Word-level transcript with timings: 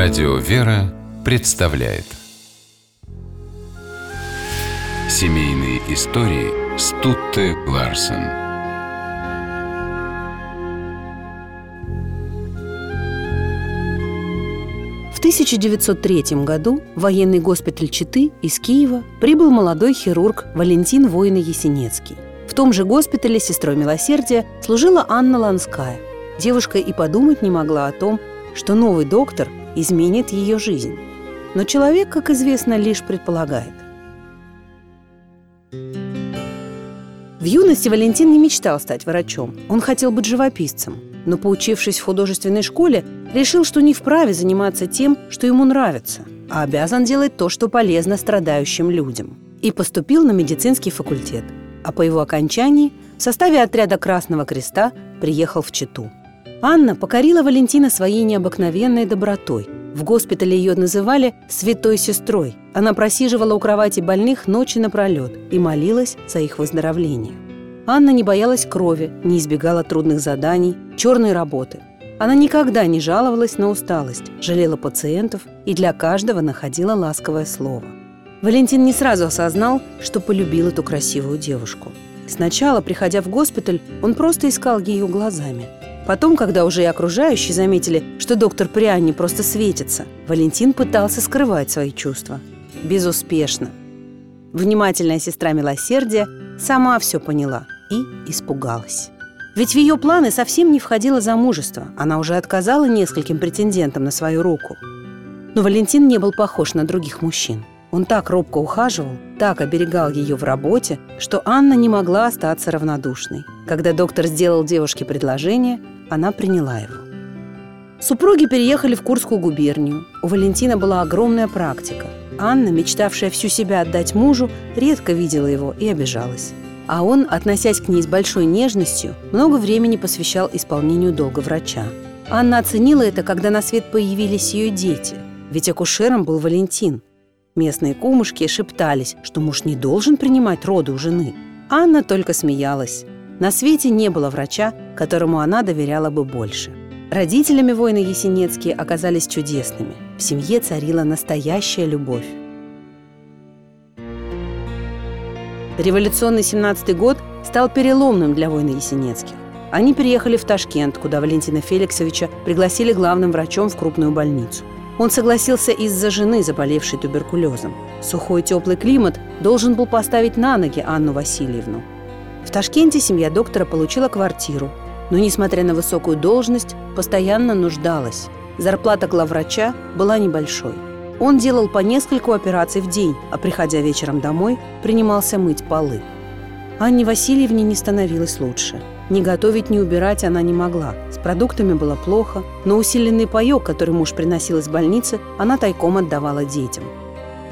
Радио 0.00 0.36
«Вера» 0.36 0.94
представляет 1.24 2.04
Семейные 5.10 5.78
истории 5.92 6.78
Стутте 6.78 7.56
Ларсен 7.66 8.22
В 15.12 15.18
1903 15.18 16.44
году 16.44 16.80
в 16.94 17.00
военный 17.00 17.40
госпиталь 17.40 17.88
Читы 17.88 18.30
из 18.40 18.60
Киева 18.60 19.02
прибыл 19.20 19.50
молодой 19.50 19.94
хирург 19.94 20.46
Валентин 20.54 21.08
Воина-Есенецкий. 21.08 22.16
В 22.46 22.54
том 22.54 22.72
же 22.72 22.84
госпитале 22.84 23.40
сестрой 23.40 23.74
милосердия 23.74 24.46
служила 24.62 25.04
Анна 25.08 25.38
Ланская. 25.40 25.98
Девушка 26.38 26.78
и 26.78 26.92
подумать 26.92 27.42
не 27.42 27.50
могла 27.50 27.88
о 27.88 27.92
том, 27.92 28.20
что 28.54 28.76
новый 28.76 29.04
доктор 29.04 29.48
изменит 29.80 30.30
ее 30.30 30.58
жизнь. 30.58 30.96
Но 31.54 31.64
человек, 31.64 32.08
как 32.08 32.30
известно, 32.30 32.76
лишь 32.76 33.02
предполагает. 33.02 33.72
В 37.40 37.44
юности 37.44 37.88
Валентин 37.88 38.32
не 38.32 38.38
мечтал 38.38 38.80
стать 38.80 39.06
врачом. 39.06 39.54
Он 39.68 39.80
хотел 39.80 40.10
быть 40.10 40.24
живописцем. 40.24 40.96
Но, 41.24 41.36
поучившись 41.36 41.98
в 41.98 42.04
художественной 42.04 42.62
школе, 42.62 43.04
решил, 43.32 43.64
что 43.64 43.80
не 43.80 43.94
вправе 43.94 44.32
заниматься 44.32 44.86
тем, 44.86 45.16
что 45.30 45.46
ему 45.46 45.64
нравится, 45.64 46.22
а 46.50 46.62
обязан 46.62 47.04
делать 47.04 47.36
то, 47.36 47.48
что 47.48 47.68
полезно 47.68 48.16
страдающим 48.16 48.90
людям. 48.90 49.36
И 49.62 49.70
поступил 49.70 50.24
на 50.24 50.32
медицинский 50.32 50.90
факультет. 50.90 51.44
А 51.84 51.92
по 51.92 52.02
его 52.02 52.20
окончании 52.20 52.92
в 53.18 53.22
составе 53.22 53.62
отряда 53.62 53.98
Красного 53.98 54.44
Креста 54.44 54.92
приехал 55.20 55.62
в 55.62 55.70
Читу. 55.70 56.10
Анна 56.60 56.96
покорила 56.96 57.44
Валентина 57.44 57.88
своей 57.88 58.24
необыкновенной 58.24 59.06
добротой. 59.06 59.68
В 59.94 60.02
госпитале 60.02 60.56
ее 60.56 60.74
называли 60.74 61.34
«святой 61.48 61.96
сестрой». 61.96 62.56
Она 62.74 62.94
просиживала 62.94 63.54
у 63.54 63.60
кровати 63.60 64.00
больных 64.00 64.48
ночи 64.48 64.78
напролет 64.78 65.38
и 65.52 65.58
молилась 65.58 66.16
за 66.26 66.40
их 66.40 66.58
выздоровление. 66.58 67.34
Анна 67.86 68.10
не 68.10 68.24
боялась 68.24 68.66
крови, 68.66 69.12
не 69.22 69.38
избегала 69.38 69.84
трудных 69.84 70.20
заданий, 70.20 70.76
черной 70.96 71.32
работы. 71.32 71.78
Она 72.18 72.34
никогда 72.34 72.86
не 72.86 73.00
жаловалась 73.00 73.56
на 73.56 73.68
усталость, 73.68 74.32
жалела 74.40 74.76
пациентов 74.76 75.42
и 75.64 75.74
для 75.74 75.92
каждого 75.92 76.40
находила 76.40 76.94
ласковое 76.94 77.44
слово. 77.44 77.84
Валентин 78.42 78.84
не 78.84 78.92
сразу 78.92 79.26
осознал, 79.26 79.80
что 80.00 80.18
полюбил 80.20 80.68
эту 80.68 80.82
красивую 80.82 81.38
девушку. 81.38 81.92
Сначала, 82.26 82.80
приходя 82.80 83.22
в 83.22 83.28
госпиталь, 83.28 83.80
он 84.02 84.14
просто 84.14 84.48
искал 84.48 84.80
ее 84.80 85.06
глазами– 85.06 85.66
Потом, 86.08 86.36
когда 86.36 86.64
уже 86.64 86.84
и 86.84 86.86
окружающие 86.86 87.52
заметили, 87.52 88.02
что 88.18 88.34
доктор 88.34 88.66
при 88.66 88.86
Анне 88.86 89.12
просто 89.12 89.42
светится, 89.42 90.06
Валентин 90.26 90.72
пытался 90.72 91.20
скрывать 91.20 91.70
свои 91.70 91.92
чувства. 91.92 92.40
Безуспешно. 92.82 93.68
Внимательная 94.54 95.18
сестра 95.18 95.52
милосердия 95.52 96.26
сама 96.58 96.98
все 96.98 97.20
поняла 97.20 97.66
и 97.90 98.30
испугалась. 98.30 99.10
Ведь 99.54 99.72
в 99.72 99.74
ее 99.74 99.98
планы 99.98 100.30
совсем 100.30 100.72
не 100.72 100.80
входило 100.80 101.20
замужество. 101.20 101.88
Она 101.98 102.18
уже 102.18 102.36
отказала 102.36 102.88
нескольким 102.88 103.38
претендентам 103.38 104.04
на 104.04 104.10
свою 104.10 104.42
руку. 104.42 104.76
Но 105.54 105.60
Валентин 105.60 106.08
не 106.08 106.16
был 106.16 106.32
похож 106.32 106.72
на 106.72 106.86
других 106.86 107.20
мужчин. 107.20 107.66
Он 107.90 108.06
так 108.06 108.30
робко 108.30 108.56
ухаживал, 108.56 109.12
так 109.38 109.60
оберегал 109.60 110.10
ее 110.10 110.36
в 110.36 110.44
работе, 110.44 110.98
что 111.18 111.42
Анна 111.44 111.74
не 111.74 111.90
могла 111.90 112.28
остаться 112.28 112.70
равнодушной. 112.70 113.44
Когда 113.66 113.92
доктор 113.92 114.26
сделал 114.26 114.64
девушке 114.64 115.04
предложение, 115.04 115.80
она 116.10 116.32
приняла 116.32 116.78
его. 116.78 116.94
Супруги 118.00 118.46
переехали 118.46 118.94
в 118.94 119.02
Курскую 119.02 119.40
губернию. 119.40 120.06
У 120.22 120.28
Валентина 120.28 120.76
была 120.76 121.02
огромная 121.02 121.48
практика. 121.48 122.06
Анна, 122.38 122.68
мечтавшая 122.68 123.30
всю 123.30 123.48
себя 123.48 123.80
отдать 123.80 124.14
мужу, 124.14 124.48
редко 124.76 125.12
видела 125.12 125.46
его 125.46 125.74
и 125.78 125.88
обижалась. 125.88 126.52
А 126.86 127.02
он, 127.02 127.26
относясь 127.28 127.80
к 127.80 127.88
ней 127.88 128.00
с 128.00 128.06
большой 128.06 128.46
нежностью, 128.46 129.14
много 129.32 129.56
времени 129.56 129.96
посвящал 129.96 130.48
исполнению 130.52 131.12
долга 131.12 131.40
врача. 131.40 131.84
Анна 132.30 132.58
оценила 132.58 133.02
это, 133.02 133.22
когда 133.22 133.50
на 133.50 133.62
свет 133.62 133.90
появились 133.90 134.54
ее 134.54 134.70
дети. 134.70 135.16
Ведь 135.50 135.68
акушером 135.68 136.24
был 136.24 136.38
Валентин. 136.38 137.02
Местные 137.56 137.94
кумушки 137.94 138.46
шептались, 138.46 139.16
что 139.22 139.40
муж 139.40 139.64
не 139.64 139.74
должен 139.74 140.16
принимать 140.16 140.64
роды 140.64 140.92
у 140.92 140.98
жены. 140.98 141.34
Анна 141.68 142.04
только 142.04 142.32
смеялась. 142.32 143.04
На 143.40 143.52
свете 143.52 143.90
не 143.90 144.08
было 144.10 144.30
врача, 144.30 144.74
которому 144.96 145.38
она 145.38 145.62
доверяла 145.62 146.10
бы 146.10 146.24
больше. 146.24 146.72
Родителями 147.10 147.72
воина 147.72 147.98
Есенецкие 147.98 148.74
оказались 148.74 149.28
чудесными. 149.28 149.94
В 150.18 150.22
семье 150.22 150.58
царила 150.58 151.04
настоящая 151.04 151.86
любовь. 151.86 152.26
Революционный 155.78 156.42
17-й 156.42 156.94
год 156.94 157.18
стал 157.44 157.68
переломным 157.68 158.34
для 158.34 158.50
воина 158.50 158.70
Есенецких. 158.70 159.36
Они 159.70 159.94
переехали 159.94 160.36
в 160.36 160.44
Ташкент, 160.44 160.98
куда 160.98 161.20
Валентина 161.20 161.60
Феликсовича 161.60 162.28
пригласили 162.44 162.92
главным 162.92 163.30
врачом 163.30 163.68
в 163.68 163.76
крупную 163.76 164.10
больницу. 164.10 164.64
Он 164.98 165.12
согласился 165.12 165.70
из-за 165.70 166.10
жены, 166.10 166.42
заболевшей 166.42 166.98
туберкулезом. 166.98 167.72
Сухой 168.02 168.42
теплый 168.42 168.76
климат 168.76 169.20
должен 169.40 169.74
был 169.74 169.86
поставить 169.86 170.36
на 170.36 170.56
ноги 170.56 170.82
Анну 170.84 171.12
Васильевну– 171.12 171.82
в 172.44 172.50
Ташкенте 172.50 173.00
семья 173.00 173.30
доктора 173.30 173.64
получила 173.64 174.08
квартиру, 174.08 174.70
но, 175.10 175.18
несмотря 175.18 175.64
на 175.64 175.74
высокую 175.74 176.16
должность, 176.16 176.76
постоянно 176.96 177.54
нуждалась. 177.54 178.28
Зарплата 178.58 179.06
главврача 179.06 179.74
была 179.96 180.18
небольшой. 180.18 180.74
Он 181.20 181.38
делал 181.38 181.68
по 181.68 181.78
нескольку 181.78 182.32
операций 182.32 182.80
в 182.80 182.88
день, 182.88 183.16
а 183.30 183.38
приходя 183.38 183.80
вечером 183.80 184.20
домой, 184.20 184.58
принимался 184.82 185.38
мыть 185.38 185.64
полы. 185.64 186.00
Анне 186.78 187.04
Васильевне 187.04 187.64
не 187.64 187.74
становилось 187.74 188.38
лучше. 188.38 188.80
Ни 189.10 189.20
готовить, 189.20 189.70
ни 189.70 189.78
убирать 189.78 190.22
она 190.22 190.42
не 190.42 190.52
могла. 190.52 190.94
С 191.10 191.18
продуктами 191.18 191.72
было 191.72 191.96
плохо, 191.96 192.44
но 192.64 192.76
усиленный 192.76 193.26
паёк, 193.26 193.64
который 193.64 193.94
муж 193.94 194.12
приносил 194.12 194.58
из 194.58 194.68
больницы, 194.68 195.18
она 195.38 195.56
тайком 195.56 195.96
отдавала 195.96 196.44
детям. 196.44 196.84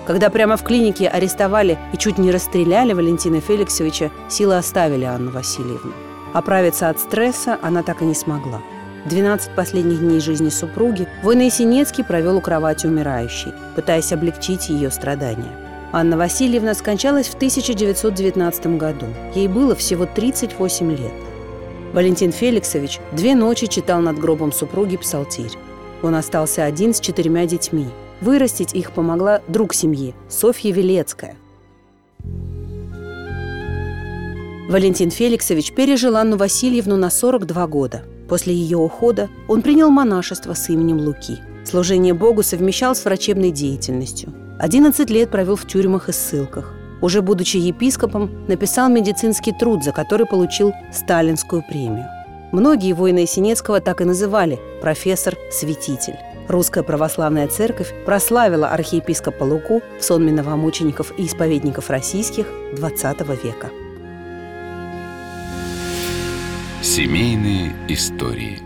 Когда 0.07 0.31
прямо 0.31 0.57
в 0.57 0.63
клинике 0.63 1.09
арестовали 1.09 1.79
и 1.93 1.97
чуть 1.97 2.17
не 2.17 2.31
расстреляли 2.31 2.93
Валентина 2.93 3.41
Феликсовича, 3.41 4.13
силы 4.29 4.57
оставили 4.57 5.05
Анну 5.05 5.33
Васильевну. 5.33 5.93
Оправиться 6.33 6.89
от 6.89 7.01
стресса 7.01 7.59
она 7.61 7.83
так 7.83 8.03
и 8.03 8.05
не 8.05 8.15
смогла. 8.15 8.63
12 9.07 9.55
последних 9.57 10.01
дней 10.01 10.21
жизни 10.21 10.49
супруги 10.49 11.09
Война 11.23 11.51
Синецкий 11.51 12.05
провел 12.05 12.37
у 12.37 12.41
кровати 12.41 12.87
умирающей, 12.87 13.53
пытаясь 13.75 14.13
облегчить 14.13 14.69
ее 14.69 14.91
страдания. 14.91 15.53
Анна 15.93 16.17
Васильевна 16.17 16.75
скончалась 16.75 17.29
в 17.29 17.35
1919 17.35 18.79
году. 18.79 19.07
Ей 19.35 19.49
было 19.49 19.75
всего 19.75 20.07
38 20.07 20.91
лет. 20.91 21.13
Валентин 21.93 22.31
Феликсович 22.31 23.01
две 23.13 23.35
ночи 23.35 23.67
читал 23.67 24.01
над 24.01 24.19
гробом 24.19 24.53
супруги 24.53 24.97
псалтирь. 24.97 25.53
Он 26.03 26.15
остался 26.15 26.65
один 26.65 26.95
с 26.95 27.01
четырьмя 27.01 27.47
детьми– 27.47 27.89
Вырастить 28.21 28.75
их 28.75 28.93
помогла 28.93 29.41
друг 29.49 29.75
семьи 29.75 30.15
Софья 30.29 30.73
Велецкая. 30.73 31.37
Валентин 34.69 35.11
Феликсович 35.11 35.73
пережил 35.73 36.17
Анну 36.17 36.37
Васильевну 36.37 36.97
на 36.97 37.11
42 37.11 37.67
года. 37.69 38.03
После 38.29 38.53
ее 38.53 38.79
ухода 38.79 39.29
он 39.47 39.63
принял 39.63 39.91
монашество 39.91 40.55
с 40.55 40.69
именем 40.69 40.99
Луки. 40.99 41.39
Служение 41.65 42.15
Богу 42.15 42.43
совмещал 42.43 42.97
с 42.97 43.05
врачебной 43.05 43.53
деятельностью. 43.53 44.33
11 44.59 45.09
лет 45.11 45.31
провел 45.31 45.55
в 45.55 45.67
тюрьмах 45.67 46.09
и 46.09 46.13
ссылках. 46.13 46.75
Уже 47.01 47.23
будучи 47.23 47.59
епископом, 47.59 48.31
написал 48.49 48.89
медицинский 48.89 49.53
труд, 49.53 49.85
за 49.85 49.93
который 49.93 50.27
получил 50.27 50.73
сталинскую 50.93 51.63
премию. 51.69 52.07
Многие 52.53 52.93
воины 52.93 53.27
Синецкого 53.27 53.81
так 53.81 54.01
и 54.01 54.05
называли 54.05 54.59
«профессор-святитель». 54.81 56.17
Русская 56.49 56.85
православная 56.85 57.49
церковь 57.49 57.93
прославила 58.05 58.69
архиепископа 58.69 59.45
Луку 59.45 59.83
в 59.99 60.05
сонме 60.05 60.33
новомучеников 60.33 61.13
и 61.19 61.27
исповедников 61.27 61.91
российских 61.91 62.47
XX 62.73 63.27
века. 63.43 63.71
Семейные 66.83 67.75
истории 67.89 68.61